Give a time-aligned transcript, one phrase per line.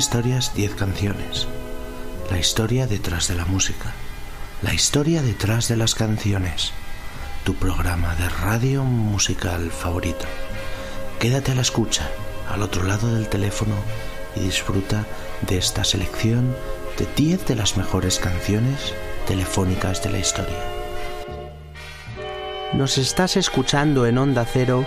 [0.00, 1.46] historias, 10 canciones.
[2.30, 3.92] La historia detrás de la música.
[4.62, 6.72] La historia detrás de las canciones.
[7.44, 10.24] Tu programa de radio musical favorito.
[11.18, 12.08] Quédate a la escucha,
[12.48, 13.74] al otro lado del teléfono,
[14.34, 15.04] y disfruta
[15.46, 16.56] de esta selección
[16.96, 18.94] de 10 de las mejores canciones
[19.26, 20.64] telefónicas de la historia.
[22.72, 24.86] Nos estás escuchando en Onda Cero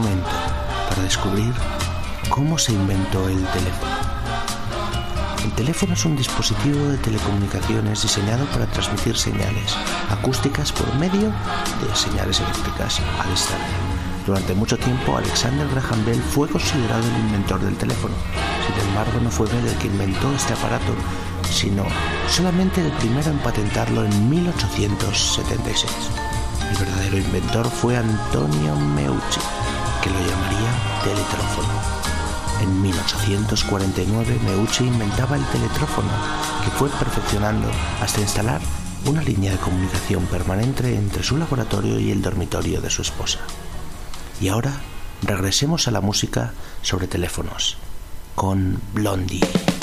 [0.00, 1.52] Para descubrir
[2.28, 3.92] cómo se inventó el teléfono.
[5.42, 9.74] El teléfono es un dispositivo de telecomunicaciones diseñado para transmitir señales
[10.08, 13.76] acústicas por medio de señales eléctricas a distancia.
[14.24, 18.14] Durante mucho tiempo, Alexander Graham Bell fue considerado el inventor del teléfono.
[18.66, 20.92] Sin embargo, no fue Bell el que inventó este aparato,
[21.50, 21.84] sino
[22.28, 25.90] solamente el primero en patentarlo en 1876.
[26.70, 29.40] El verdadero inventor fue Antonio Meucci,
[30.10, 30.70] lo llamaría
[31.02, 32.08] teletrófono.
[32.60, 36.08] En 1849 Meucci inventaba el teletrófono,
[36.64, 37.68] que fue perfeccionando
[38.00, 38.60] hasta instalar
[39.06, 43.38] una línea de comunicación permanente entre su laboratorio y el dormitorio de su esposa.
[44.40, 44.72] Y ahora
[45.22, 46.52] regresemos a la música
[46.82, 47.76] sobre teléfonos,
[48.34, 49.77] con Blondie.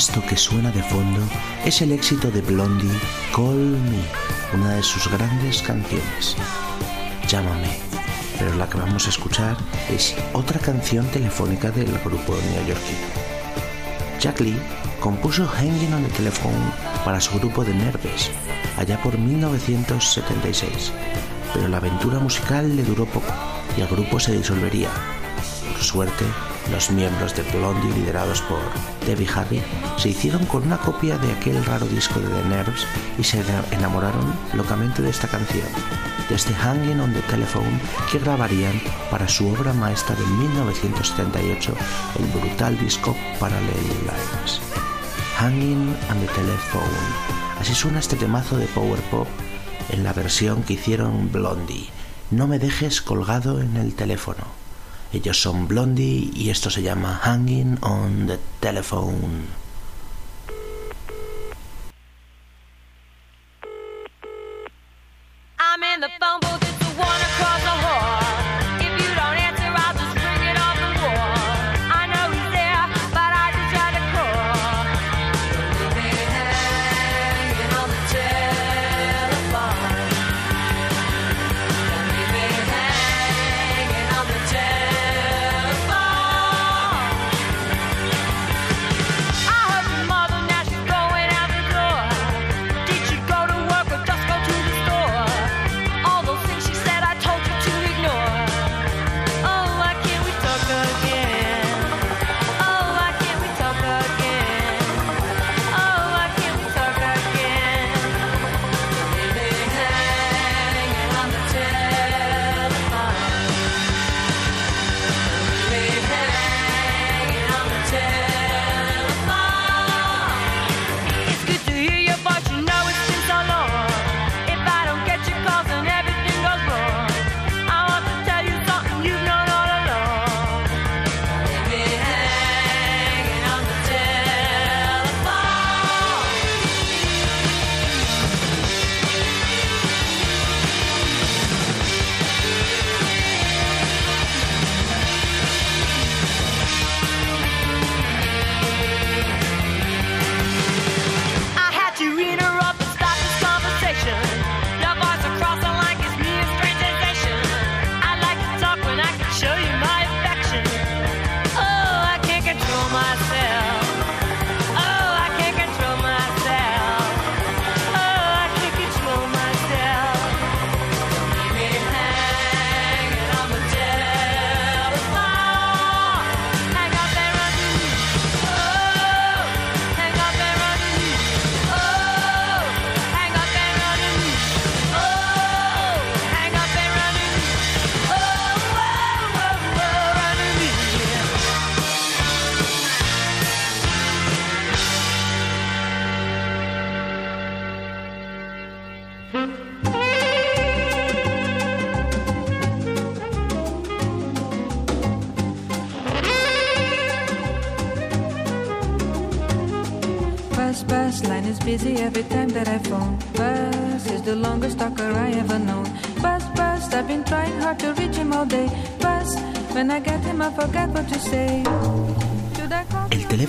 [0.00, 1.20] Esto que suena de fondo
[1.62, 2.98] es el éxito de Blondie,
[3.36, 6.36] Call Me, una de sus grandes canciones.
[7.28, 7.68] Llámame,
[8.38, 9.58] pero la que vamos a escuchar
[9.90, 13.08] es otra canción telefónica del grupo neoyorquino.
[14.18, 14.58] Jack Lee
[15.00, 16.72] compuso Hanging on the Telephone
[17.04, 18.30] para su grupo de Nerves
[18.78, 20.92] allá por 1976,
[21.52, 23.34] pero la aventura musical le duró poco
[23.76, 24.88] y el grupo se disolvería.
[25.74, 26.24] Por suerte,
[26.70, 28.60] los miembros de Blondie, liderados por
[29.06, 29.62] Debbie Harry,
[29.96, 32.86] se hicieron con una copia de aquel raro disco de The Nerves
[33.18, 35.66] y se enamoraron locamente de esta canción,
[36.28, 37.80] de este Hanging on the Telephone
[38.10, 38.80] que grabarían
[39.10, 41.74] para su obra maestra de 1978,
[42.18, 44.60] el brutal disco Parallel Lines.
[45.38, 47.40] Hanging on the Telephone.
[47.60, 49.26] Así suena este temazo de Power Pop
[49.90, 51.88] en la versión que hicieron Blondie.
[52.30, 54.59] No me dejes colgado en el teléfono.
[55.12, 59.59] Ellos son Blondie y esto se llama Hanging on the Telephone.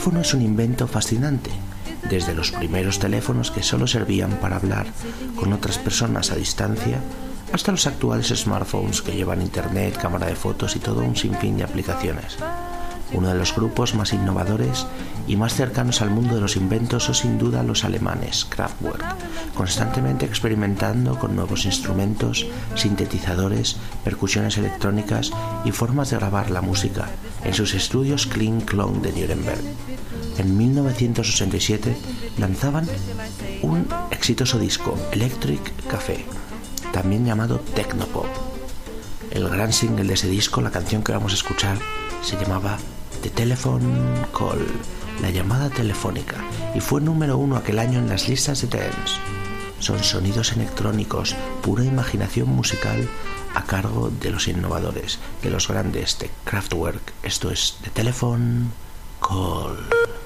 [0.01, 1.51] Teléfono es un invento fascinante,
[2.09, 4.87] desde los primeros teléfonos que solo servían para hablar
[5.35, 6.99] con otras personas a distancia,
[7.53, 11.65] hasta los actuales smartphones que llevan internet, cámara de fotos y todo un sinfín de
[11.65, 12.39] aplicaciones.
[13.13, 14.87] Uno de los grupos más innovadores
[15.27, 19.03] y más cercanos al mundo de los inventos son sin duda los alemanes, Kraftwerk,
[19.53, 25.31] constantemente experimentando con nuevos instrumentos, sintetizadores, percusiones electrónicas
[25.65, 27.09] y formas de grabar la música
[27.43, 29.61] en sus estudios Kling Klong de Nuremberg.
[30.37, 31.95] En 1987
[32.37, 32.87] lanzaban
[33.61, 36.25] un exitoso disco, Electric Café,
[36.93, 38.27] también llamado Technopop.
[39.31, 41.77] El gran single de ese disco, la canción que vamos a escuchar,
[42.21, 42.77] se llamaba
[43.21, 44.65] The Telephone Call,
[45.21, 46.37] la llamada telefónica,
[46.73, 49.19] y fue número uno aquel año en las listas de dance.
[49.77, 53.07] Son sonidos electrónicos, pura imaginación musical
[53.53, 57.13] a cargo de los innovadores, de los grandes de Kraftwerk.
[57.21, 58.69] Esto es The Telephone
[59.19, 60.20] Call.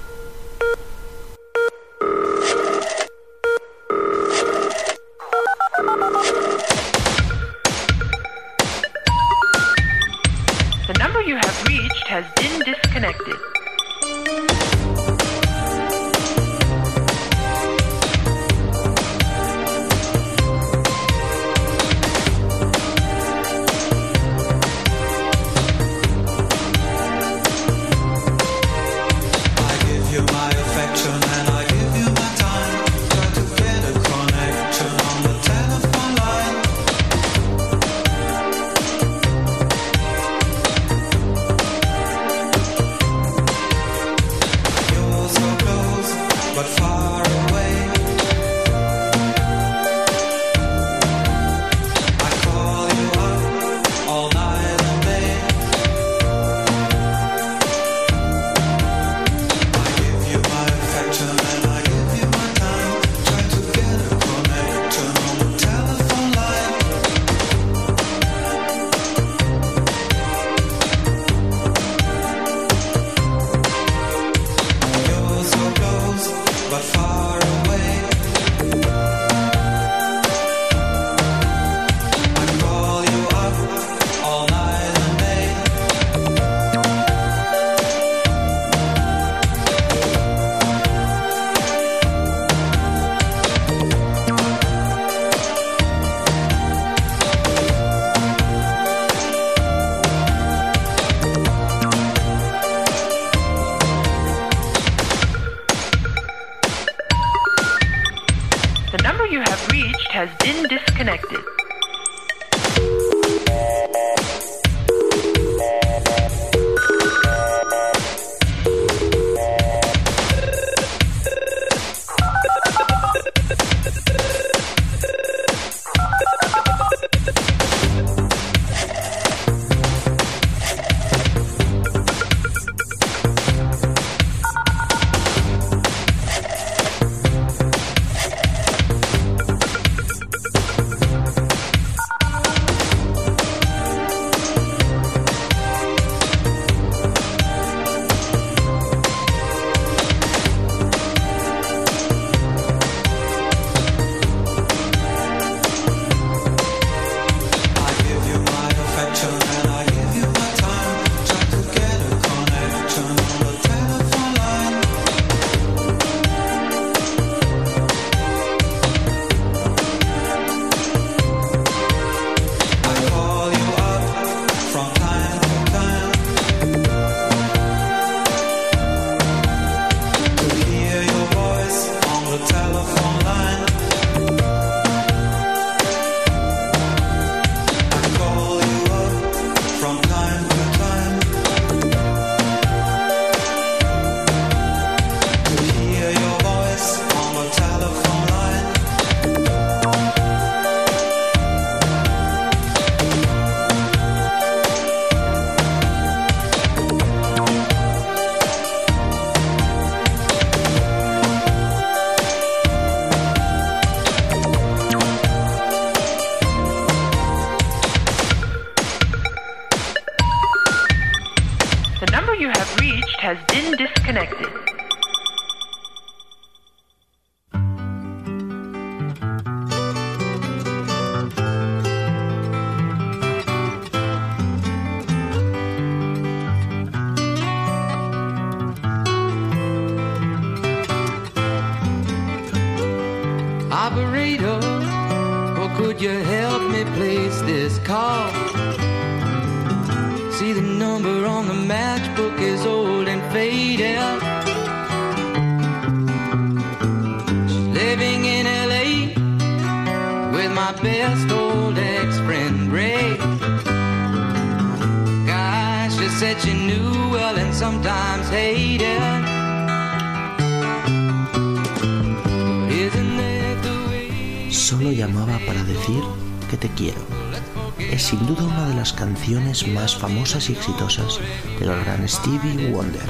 [278.96, 281.20] canciones más famosas y exitosas
[281.60, 283.08] del gran Stevie Wonder,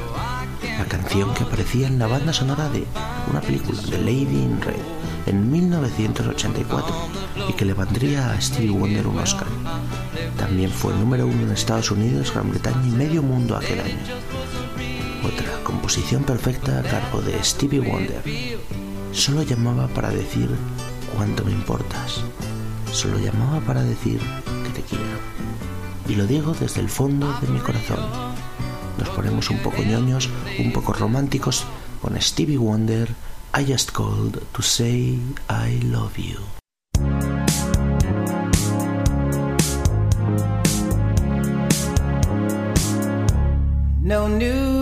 [0.79, 2.85] la canción que aparecía en la banda sonora de
[3.31, 4.83] una película de Lady in Red
[5.27, 6.95] en 1984
[7.49, 9.47] y que le vendría a Stevie Wonder un Oscar.
[10.37, 13.97] También fue número uno en Estados Unidos, Gran Bretaña y medio mundo aquel año.
[15.25, 18.23] Otra composición perfecta a cargo de Stevie Wonder.
[19.13, 20.51] Solo llamaba para decir
[21.17, 22.23] cuánto me importas.
[22.93, 24.21] Solo llamaba para decir
[24.65, 25.76] que te quiero
[26.09, 27.99] y lo digo desde el fondo de mi corazón.
[28.99, 31.65] Nos ponemos un poco ñoños, un poco románticos
[32.01, 33.09] con Stevie Wonder,
[33.55, 36.39] I Just Called to Say I Love You.
[44.03, 44.76] No news.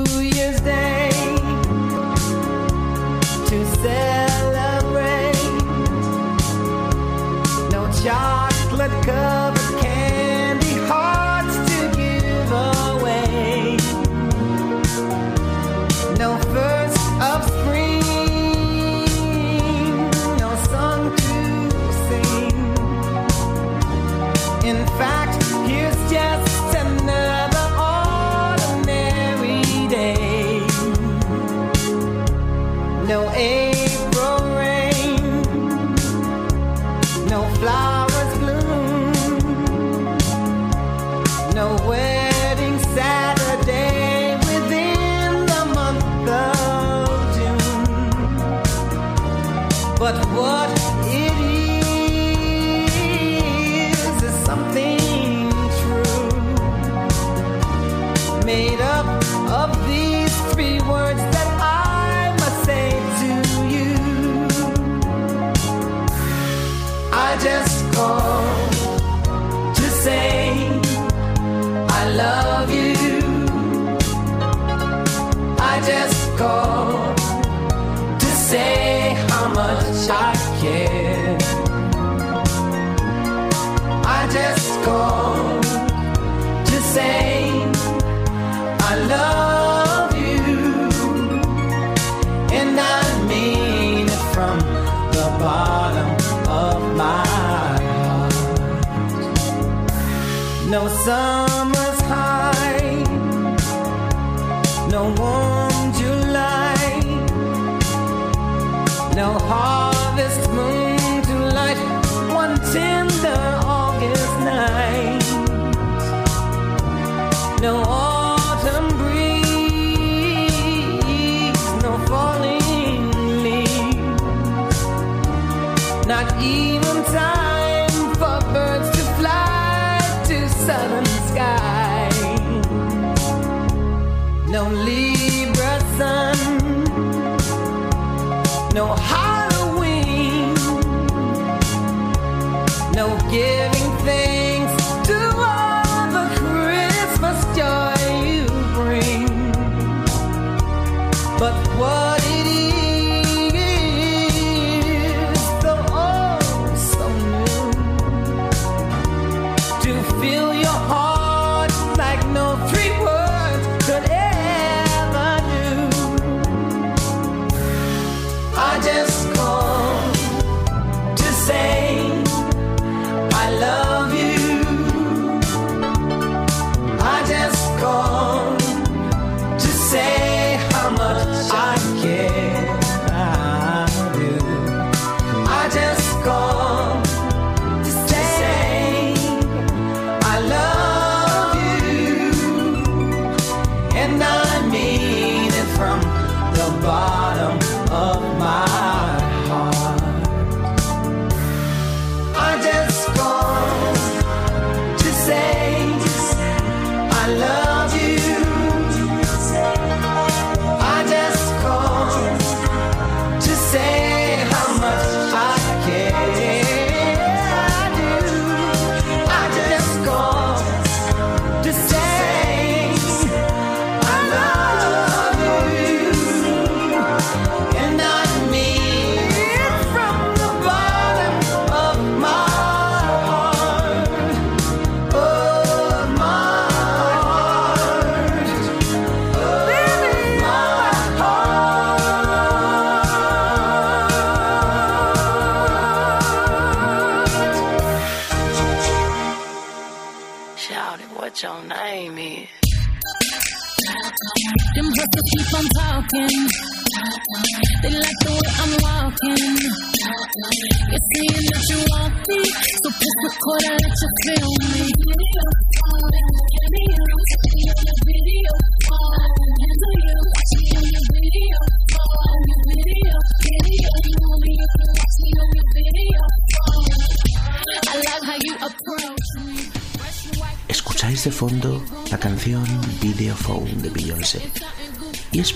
[100.75, 101.84] no summer.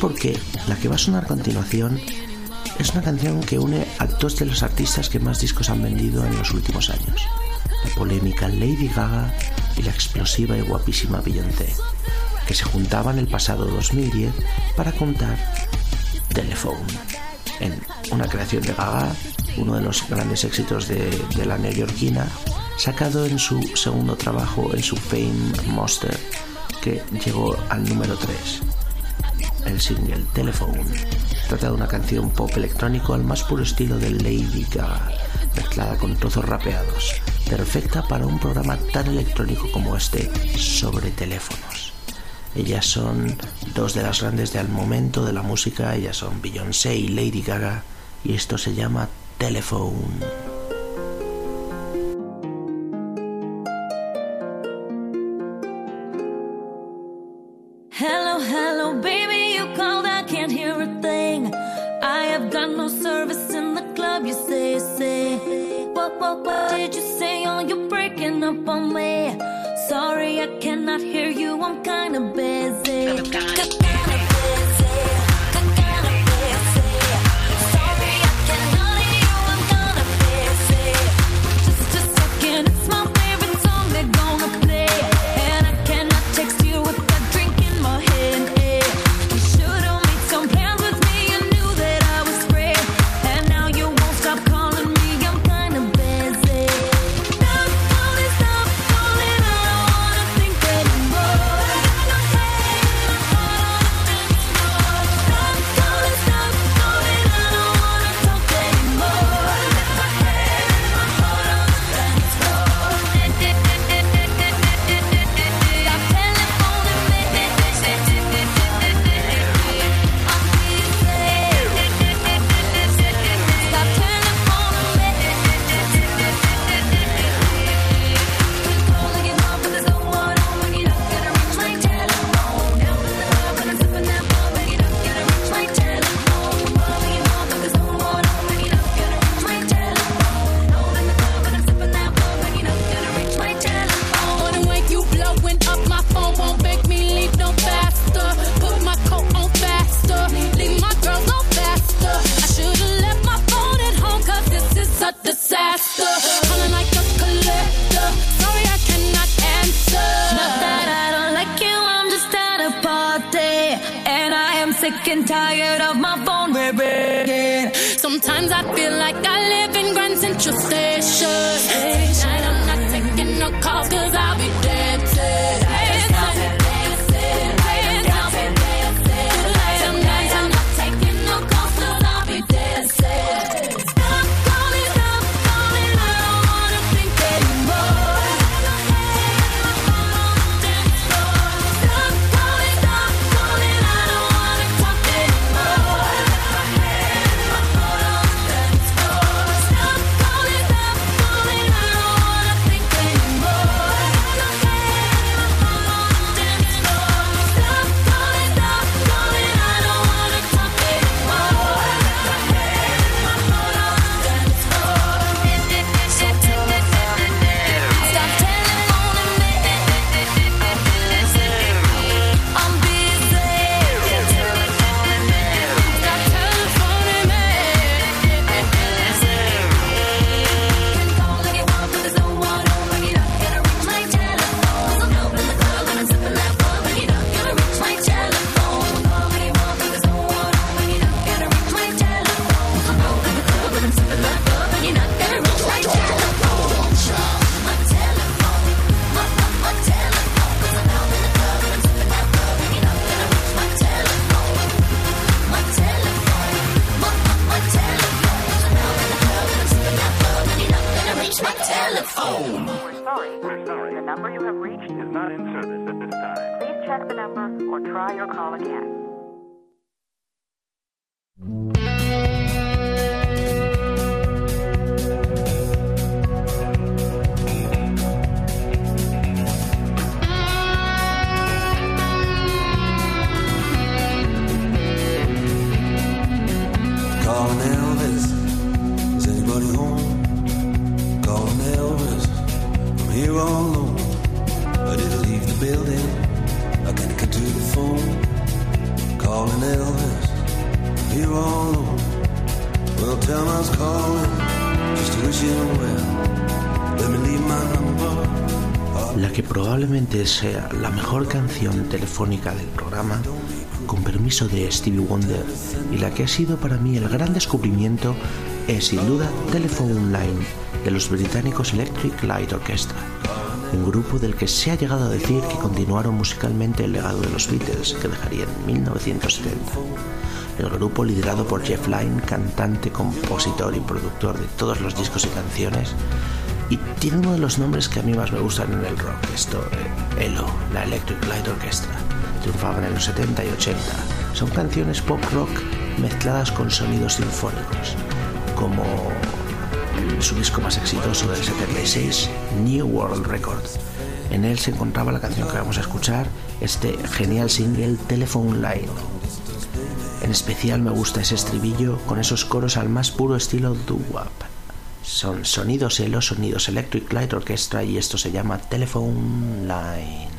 [0.01, 2.01] porque la que va a sonar a continuación
[2.79, 6.25] es una canción que une a dos de los artistas que más discos han vendido
[6.25, 7.27] en los últimos años,
[7.85, 9.35] la polémica Lady Gaga
[9.77, 11.75] y la explosiva y guapísima Beyoncé,
[12.47, 14.33] que se juntaban el pasado 2010
[14.77, 15.37] para contar
[16.33, 16.87] Telephone,
[17.61, 17.81] en
[18.13, 19.13] una creación de Gaga,
[19.57, 22.29] uno de los grandes éxitos de, de la neoyorquina,
[22.77, 26.17] sacado en su segundo trabajo, en su Fame Monster,
[26.81, 28.68] que llegó al número 3
[29.69, 30.85] el single Telephone.
[31.49, 35.11] Trata de una canción pop electrónico al más puro estilo de Lady Gaga,
[35.57, 37.15] mezclada con trozos rapeados,
[37.49, 41.93] perfecta para un programa tan electrónico como este sobre teléfonos.
[42.55, 43.37] Ellas son
[43.75, 47.43] dos de las grandes de al momento de la música, ellas son Beyoncé y Lady
[47.43, 47.83] Gaga,
[48.25, 50.48] y esto se llama Telephone.
[66.35, 67.45] what, what did you say?
[67.47, 69.39] Oh, you're breaking up on me.
[69.89, 71.63] Sorry, I cannot hear you.
[71.63, 73.78] I'm kinda busy.
[170.71, 171.48] station
[309.39, 313.23] que probablemente sea la mejor canción telefónica del programa,
[313.87, 315.45] con permiso de Stevie Wonder,
[315.93, 318.17] y la que ha sido para mí el gran descubrimiento,
[318.67, 320.45] es sin duda Telephone Line
[320.85, 322.99] de los británicos Electric Light Orchestra,
[323.73, 327.31] un grupo del que se ha llegado a decir que continuaron musicalmente el legado de
[327.31, 329.73] los Beatles que dejarían en 1970.
[330.59, 335.29] El grupo liderado por Jeff Lynne, cantante, compositor y productor de todos los discos y
[335.29, 335.95] canciones,
[336.71, 339.17] y tiene uno de los nombres que a mí más me gustan en el rock,
[339.35, 339.65] esto,
[340.19, 341.95] eh, ELO, la Electric Light Orchestra.
[342.43, 343.81] Triunfaban en los 70 y 80.
[344.35, 345.51] Son canciones pop rock
[345.99, 347.97] mezcladas con sonidos sinfónicos,
[348.55, 348.85] como
[350.21, 352.29] su disco más exitoso del 76,
[352.65, 353.65] New World Record.
[354.31, 356.27] En él se encontraba la canción que vamos a escuchar,
[356.61, 358.89] este genial single Telephone Line.
[360.23, 364.58] En especial me gusta ese estribillo con esos coros al más puro estilo doo-wop.
[365.09, 370.38] Son sonidos Elo, sonidos Electric Light Orchestra y esto se llama Telephone Line.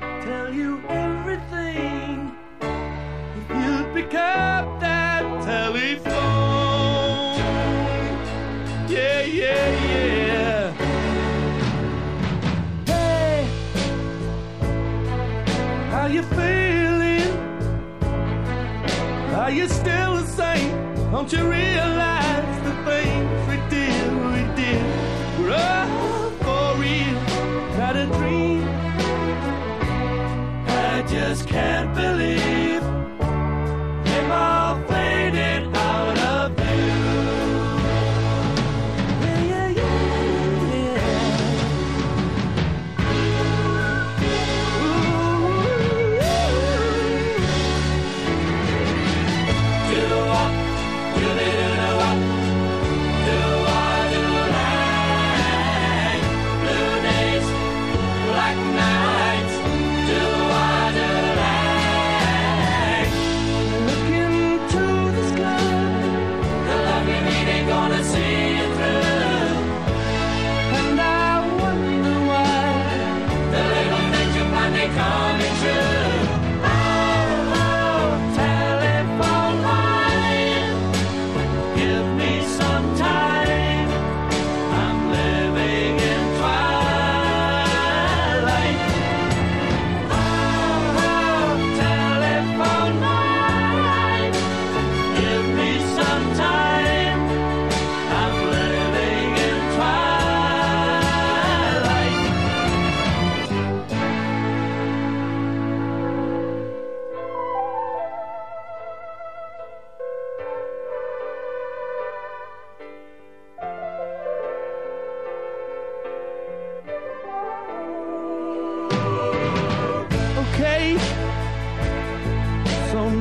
[0.00, 6.14] Tell you everything if you'd pick up that telephone.
[8.88, 10.72] Yeah, yeah, yeah.
[12.86, 13.48] Hey,
[15.90, 17.32] how you feeling?
[19.34, 20.94] Are you still the same?
[21.10, 21.75] Don't you realize
[31.56, 32.35] can't believe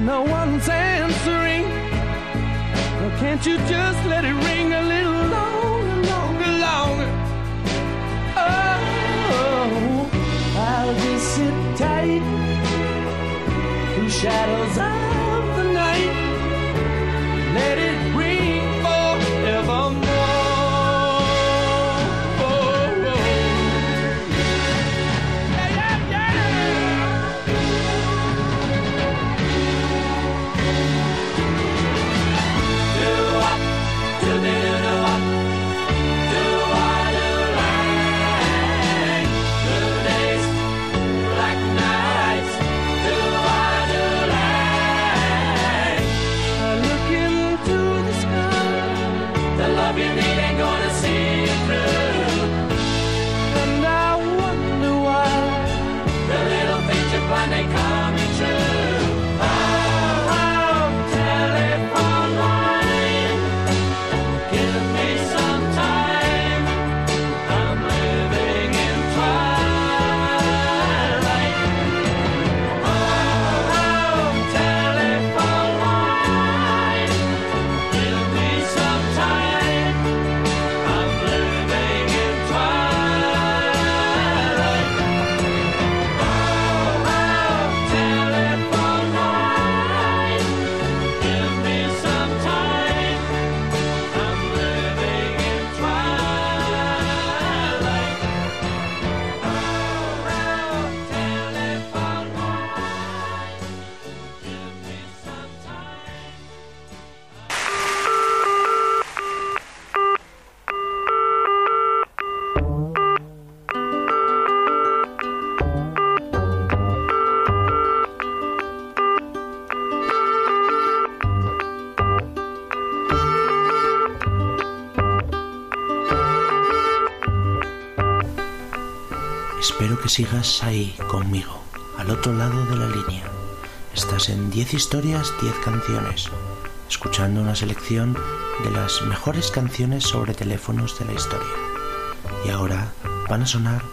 [0.06, 1.64] no one's answering.
[3.00, 7.10] Well, can't you just let it ring a little longer, longer, longer?
[8.38, 10.10] Oh,
[10.58, 12.24] I'll just sit tight
[13.96, 14.78] through shadows
[129.86, 131.62] Espero que sigas ahí conmigo,
[132.00, 133.24] al otro lado de la línea.
[133.94, 136.28] Estás en 10 historias, 10 canciones,
[136.90, 138.18] escuchando una selección
[138.64, 141.54] de las mejores canciones sobre teléfonos de la historia.
[142.44, 142.94] Y ahora
[143.30, 143.84] van a sonar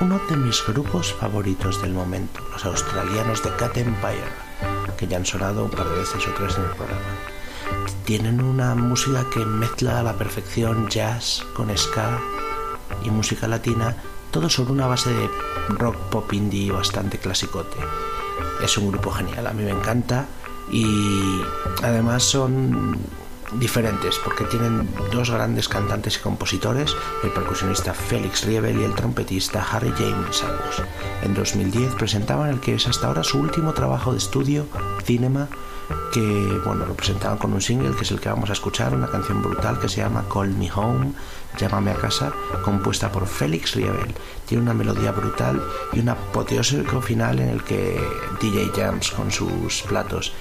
[0.00, 4.22] uno de mis grupos favoritos del momento, los australianos de Cat Empire,
[4.96, 7.16] que ya han sonado un par de veces o tres en el programa.
[8.04, 12.20] Tienen una música que mezcla a la perfección jazz con ska
[13.02, 13.96] y música latina,
[14.32, 15.30] todo sobre una base de
[15.68, 17.76] rock pop indie bastante clasicote.
[18.64, 20.26] Es un grupo genial, a mí me encanta
[20.70, 21.42] y
[21.82, 22.98] además son
[23.60, 29.62] diferentes porque tienen dos grandes cantantes y compositores, el percusionista Félix Riebel y el trompetista
[29.70, 30.82] Harry James Angus.
[31.22, 34.66] En 2010 presentaban el que es hasta ahora su último trabajo de estudio,
[35.04, 35.48] Cinema,
[36.12, 39.08] que bueno, lo presentaban con un single que es el que vamos a escuchar, una
[39.08, 41.12] canción brutal que se llama Call Me Home,
[41.58, 42.32] Llámame a casa,
[42.64, 44.14] compuesta por Félix Riebel.
[44.46, 45.62] Tiene una melodía brutal
[45.92, 48.00] y un apoteósico final en el que
[48.40, 50.32] DJ Jams con sus platos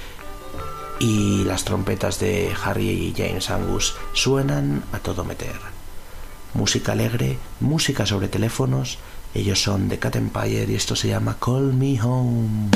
[1.01, 5.55] y las trompetas de Harry y James Angus suenan a todo meter.
[6.53, 8.99] Música alegre, música sobre teléfonos,
[9.33, 12.69] ellos son de Cat Empire y esto se llama Call Me Home.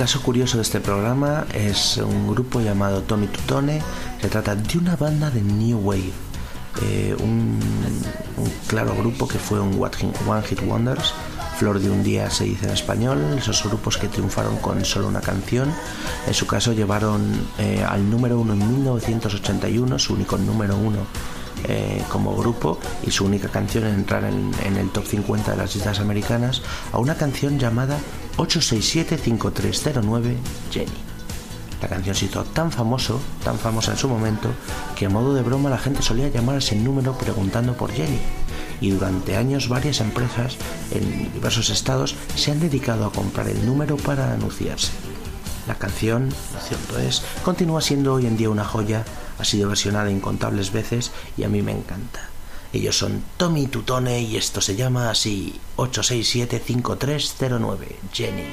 [0.00, 3.82] Caso curioso de este programa es un grupo llamado Tommy Tutone.
[4.18, 6.10] Se trata de una banda de New Wave.
[6.82, 7.58] eh, un,
[8.66, 11.12] claro grupo que fue un One Hit- One Hit Wonders.
[11.58, 13.18] Flor de un día se dice en español.
[13.36, 15.70] Esos grupos que triunfaron con solo una canción.
[16.26, 17.20] En su caso llevaron
[17.58, 21.00] eh, al número uno en 1981, su único número uno
[21.68, 25.56] eh, como grupo y su única canción en entrar en, en el top 50 de
[25.58, 27.98] las listas americanas a una canción llamada
[28.40, 30.36] 867-5309
[30.70, 30.86] Jenny.
[31.82, 34.50] La canción se hizo tan famoso, tan famosa en su momento,
[34.96, 38.20] que a modo de broma la gente solía llamar a ese número preguntando por Jenny.
[38.80, 40.56] Y durante años varias empresas
[40.90, 44.92] en diversos estados se han dedicado a comprar el número para anunciarse.
[45.66, 49.04] La canción, lo cierto es, continúa siendo hoy en día una joya,
[49.38, 52.29] ha sido versionada incontables veces y a mí me encanta.
[52.72, 57.78] Ellos son Tommy Tutone y esto se llama así 867-5309
[58.12, 58.44] Jenny.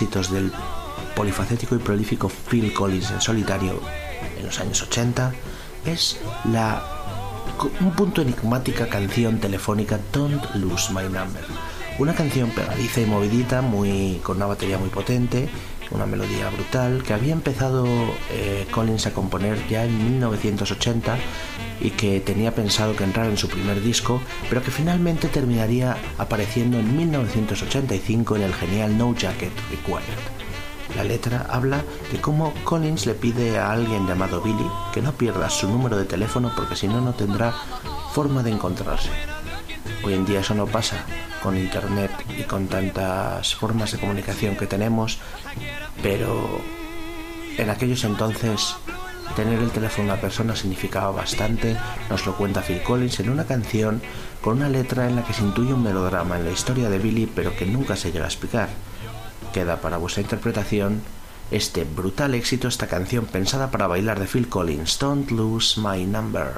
[0.00, 0.50] Éxitos del
[1.14, 3.78] polifacético y prolífico Phil Collins en solitario
[4.38, 5.34] en los años 80
[5.84, 6.18] es
[6.50, 6.82] la
[7.80, 11.44] un punto enigmática canción telefónica Don't Lose My Number.
[11.98, 15.50] Una canción pegadiza y movidita, muy, con una batería muy potente,
[15.90, 17.84] una melodía brutal, que había empezado
[18.30, 21.18] eh, Collins a componer ya en 1980
[21.80, 26.78] y que tenía pensado que entrara en su primer disco, pero que finalmente terminaría apareciendo
[26.78, 30.40] en 1985 en el genial No Jacket Required.
[30.96, 35.48] La letra habla de cómo Collins le pide a alguien llamado Billy que no pierda
[35.48, 37.54] su número de teléfono porque si no no tendrá
[38.12, 39.10] forma de encontrarse.
[40.02, 41.04] Hoy en día eso no pasa
[41.42, 45.18] con internet y con tantas formas de comunicación que tenemos,
[46.02, 46.60] pero
[47.56, 48.76] en aquellos entonces
[49.36, 51.76] tener el teléfono de una persona significaba bastante,
[52.08, 54.02] nos lo cuenta Phil Collins en una canción
[54.40, 57.26] con una letra en la que se intuye un melodrama en la historia de Billy
[57.26, 58.68] pero que nunca se llega a explicar
[59.52, 61.02] queda para vuestra interpretación
[61.50, 66.54] este brutal éxito, esta canción pensada para bailar de Phil Collins, Don't Lose My Number.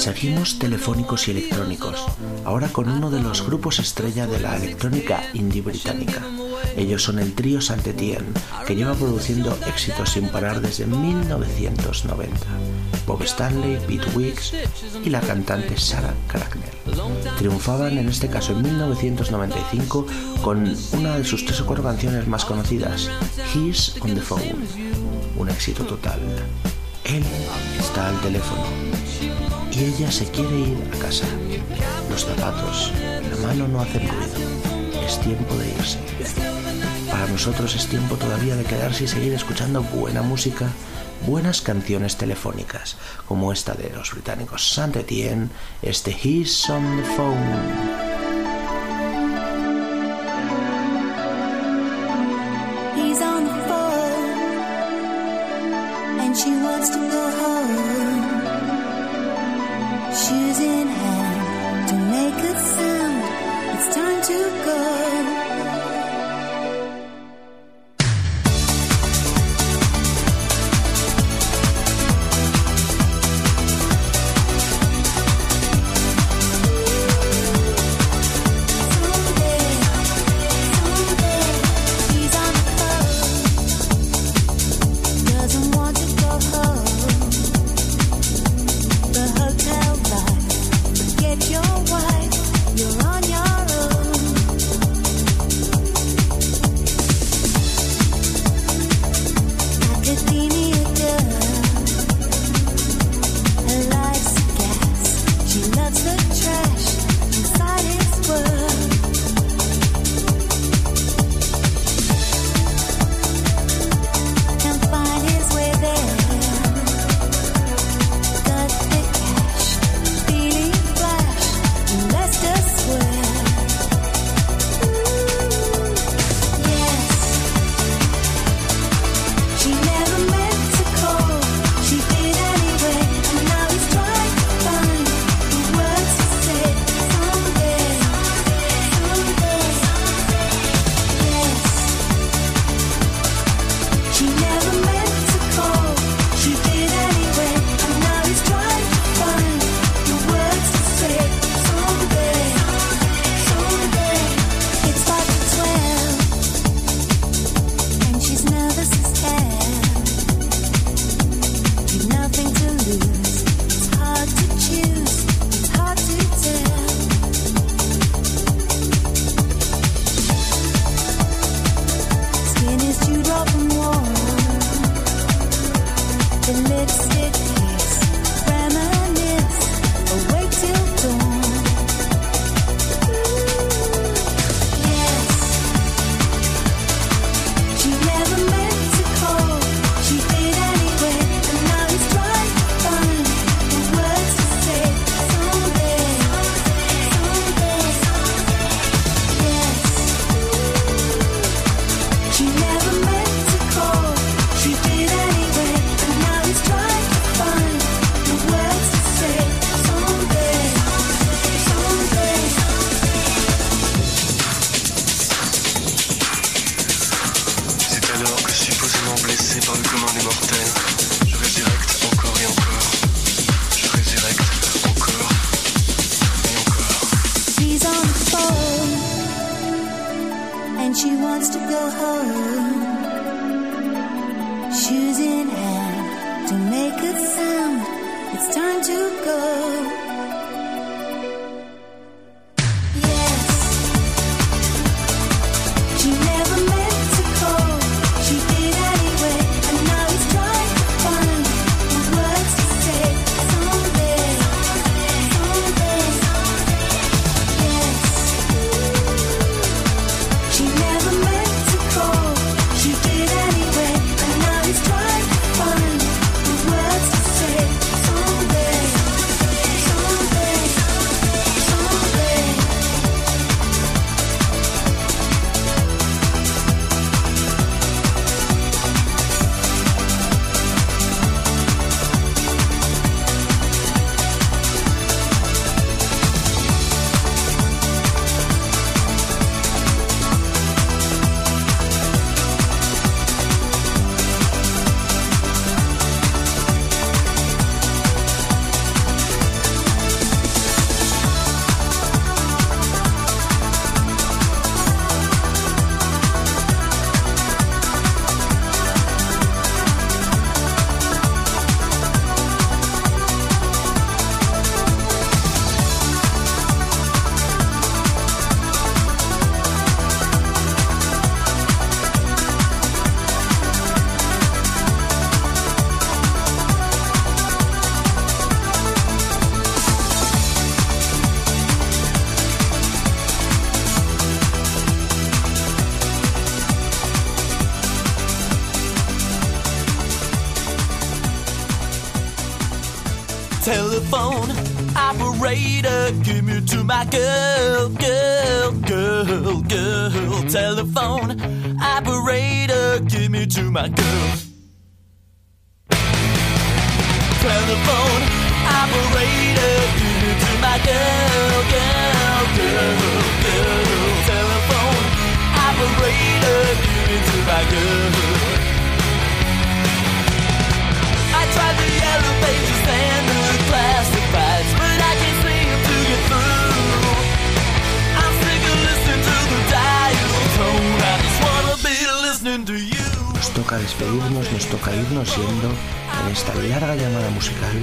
[0.00, 2.06] Seguimos telefónicos y electrónicos,
[2.46, 6.22] ahora con uno de los grupos estrella de la electrónica indie británica.
[6.74, 8.24] Ellos son el trío Santetien,
[8.66, 12.46] que lleva produciendo éxitos sin parar desde 1990.
[13.06, 14.54] Bob Stanley, Pete Wicks
[15.04, 17.36] y la cantante Sarah Cracknell.
[17.36, 20.06] Triunfaban en este caso en 1995
[20.40, 23.10] con una de sus tres o cuatro canciones más conocidas,
[23.54, 24.64] He's on the Phone.
[25.36, 26.20] Un éxito total.
[27.04, 27.22] Él
[27.78, 28.62] está al teléfono
[29.72, 31.26] y ella se quiere ir a casa.
[32.10, 32.92] Los zapatos,
[33.30, 35.04] la mano no hacen ruido.
[35.06, 35.98] Es tiempo de irse.
[37.10, 40.68] Para nosotros es tiempo todavía de quedarse y seguir escuchando buena música,
[41.26, 42.96] buenas canciones telefónicas,
[43.26, 45.50] como esta de los británicos Saint Etienne,
[45.82, 48.09] este He's on the Phone.
[383.90, 385.68] Despedirnos, nos toca irnos yendo
[386.22, 387.76] en esta larga llamada musical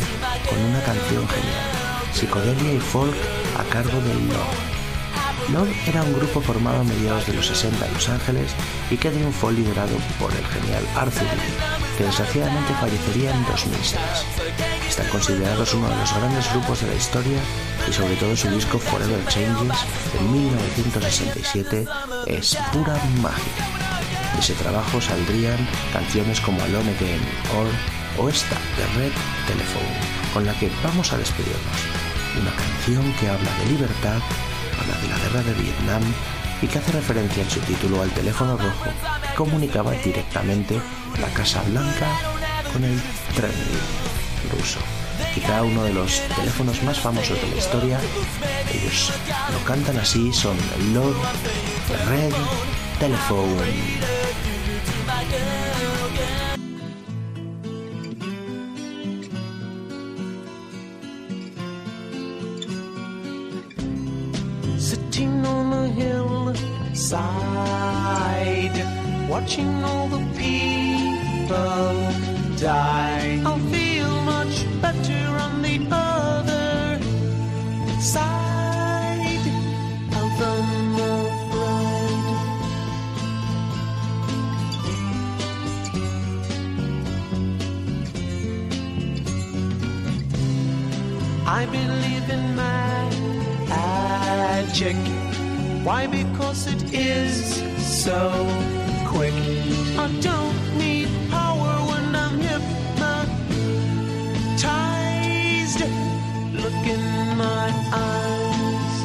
[0.49, 1.67] con una canción genial,
[2.13, 3.13] psicodelia y folk
[3.59, 5.51] a cargo de Love.
[5.51, 8.51] Love era un grupo formado a mediados de los 60 en Los Ángeles
[8.89, 13.99] y que triunfó liderado por el genial Arthur Lee, que desgraciadamente fallecería en 2006.
[14.87, 17.39] Están considerados uno de los grandes grupos de la historia
[17.89, 19.77] y sobre todo su disco Forever Changes
[20.13, 21.85] de 1967
[22.27, 23.96] es pura magia.
[24.37, 25.57] De ese trabajo saldrían
[25.91, 27.21] canciones como Alone Again
[27.57, 27.67] or,
[28.19, 29.11] o esta de Red
[29.47, 29.97] Telephone,
[30.31, 31.79] con la que vamos a despedirnos.
[32.39, 34.21] Una canción que habla de libertad,
[34.79, 36.03] habla de la guerra de Vietnam
[36.61, 38.91] y que hace referencia en su título al teléfono rojo
[39.23, 40.79] que comunicaba directamente
[41.19, 42.07] la Casa Blanca
[42.71, 43.01] con el
[43.35, 43.81] Kremlin
[44.55, 44.77] ruso.
[45.33, 47.99] Quizá uno de los teléfonos más famosos de la historia.
[48.71, 49.11] Ellos
[49.51, 50.55] lo cantan así, son
[50.93, 51.17] Lord
[52.07, 52.33] Red
[52.99, 54.16] Telephone.
[67.09, 68.79] Hillside,
[69.29, 72.11] watching all the people
[72.57, 73.41] die.
[73.45, 76.99] I'll feel much better on the other
[78.01, 79.47] side
[80.19, 80.53] of the
[81.53, 82.35] ride.
[91.47, 92.55] I believe in
[94.85, 95.16] magic.
[95.87, 96.03] Why?
[96.05, 97.63] Because it is
[98.03, 98.19] so
[99.05, 99.33] quick.
[99.97, 103.39] I don't need power when I'm hypnotized.
[106.61, 108.95] Look in my eyes.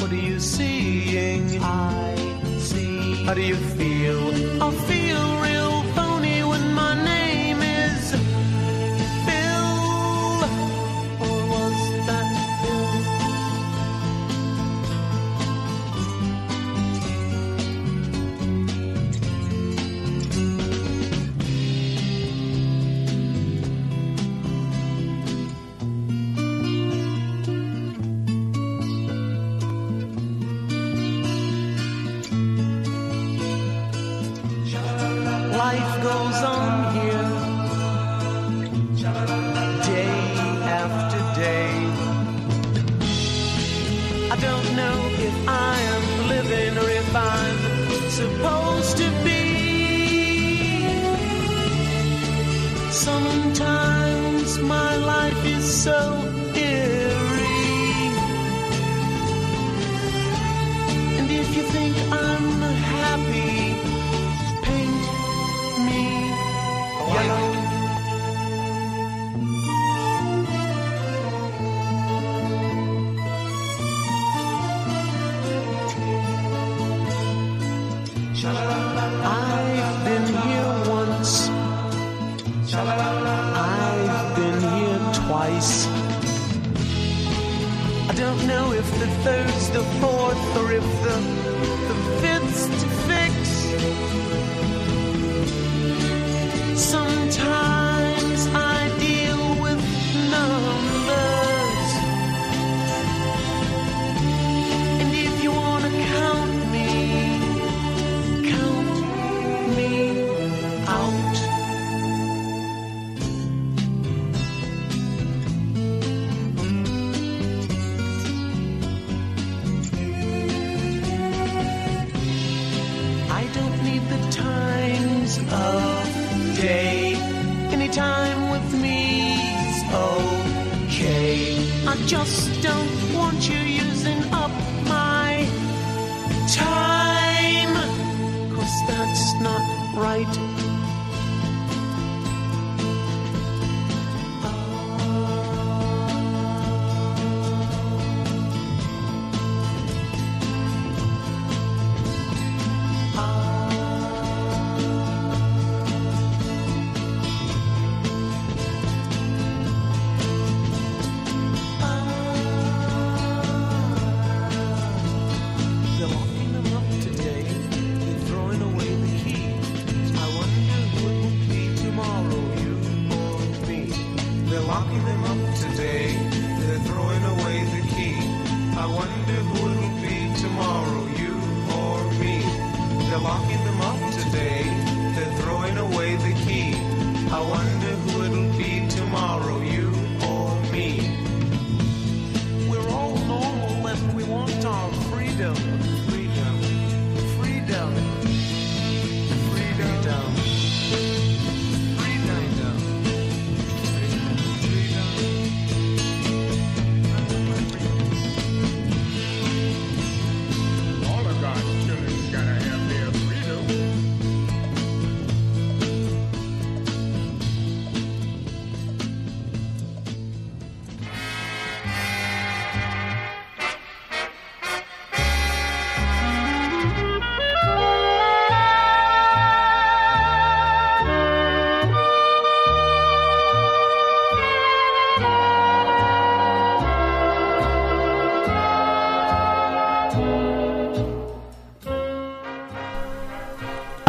[0.00, 1.58] What are you seeing?
[1.60, 2.14] I
[2.60, 3.24] see.
[3.24, 4.62] How do you feel?
[4.62, 5.03] I feel
[131.94, 133.73] I just don't want you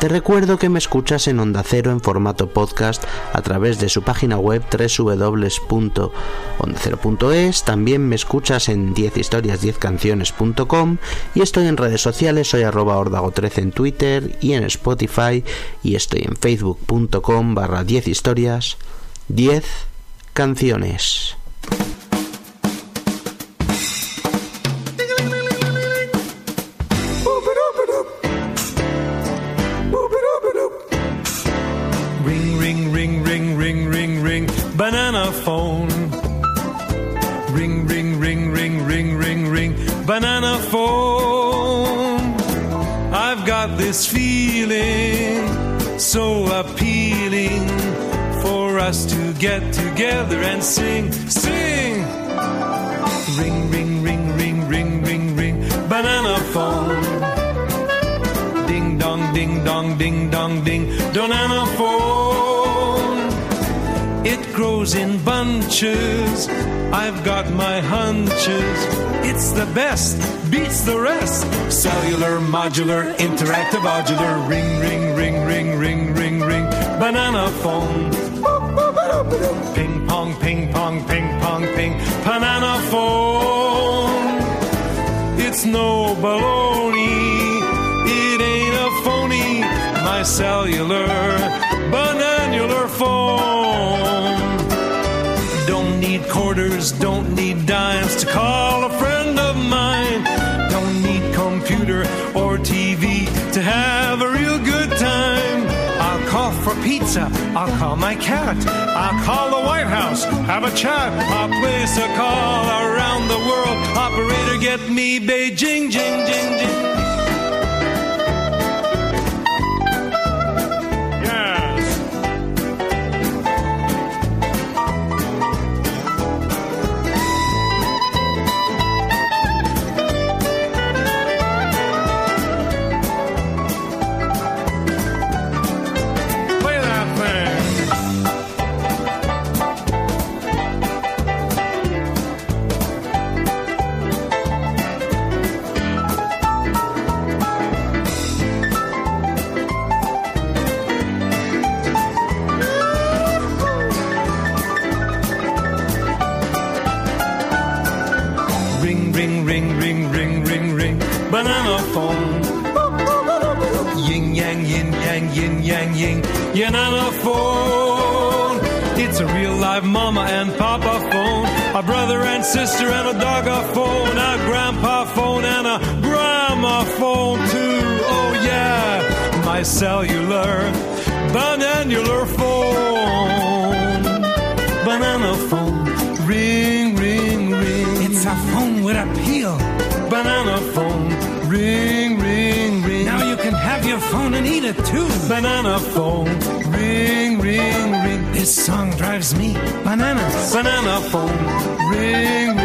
[0.00, 4.00] Te recuerdo que me escuchas en Onda Cero en formato podcast a través de su
[4.00, 7.64] página web www.ondacero.es.
[7.64, 10.96] También me escuchas en 10historias10canciones.com
[11.34, 15.44] y estoy en redes sociales, soy arroba ordago13 en Twitter y en Spotify
[15.82, 18.78] y estoy en facebook.com barra 10 historias
[19.28, 19.66] 10
[20.32, 21.36] canciones.
[49.40, 51.94] Get together and sing, sing.
[53.38, 57.00] Ring, ring, ring, ring, ring, ring, ring, banana phone.
[58.66, 60.84] Ding dong, ding dong, ding dong, ding,
[61.14, 63.30] banana phone.
[64.26, 66.48] It grows in bunches.
[66.92, 68.78] I've got my hunches.
[69.24, 70.18] It's the best,
[70.50, 71.46] beats the rest.
[71.72, 74.46] Cellular, modular, interactive, modular.
[74.46, 76.64] Ring, ring, ring, ring, ring, ring, ring.
[77.00, 78.19] Banana phone.
[85.62, 87.60] It's no baloney.
[88.08, 89.60] It ain't a phony.
[90.08, 91.06] My cellular,
[91.92, 94.56] bananular phone.
[95.66, 100.24] Don't need quarters, don't need dimes to call a friend of mine.
[100.70, 104.49] Don't need computer or TV to have a real
[106.60, 111.48] for pizza, I'll call my cat, I'll call the White House, have a chat, I'll
[111.48, 113.78] place a call around the world.
[113.96, 116.99] Operator, get me Beijing, jing, jing, jing.
[161.30, 162.42] Banana phone.
[164.08, 166.22] Yin yang, yin yang, yin yang, yin.
[166.58, 168.58] Yanana phone.
[168.98, 171.46] It's a real live mama and papa phone.
[171.76, 174.18] A brother and sister and a dog a phone.
[174.18, 177.80] A grandpa phone and a grandma phone too.
[178.14, 179.42] Oh yeah.
[179.44, 180.52] My cellular,
[181.34, 184.02] bananular phone.
[184.84, 185.84] Banana phone.
[186.26, 188.02] Ring, ring, ring.
[188.06, 189.56] It's a phone with a peel.
[190.10, 191.09] Banana phone.
[194.10, 195.08] Phone and eat it too.
[195.28, 196.26] Banana phone.
[196.72, 198.32] Ring, ring, ring.
[198.32, 199.54] This song drives me
[199.84, 200.52] bananas.
[200.52, 201.38] Banana phone.
[201.92, 202.59] Ring.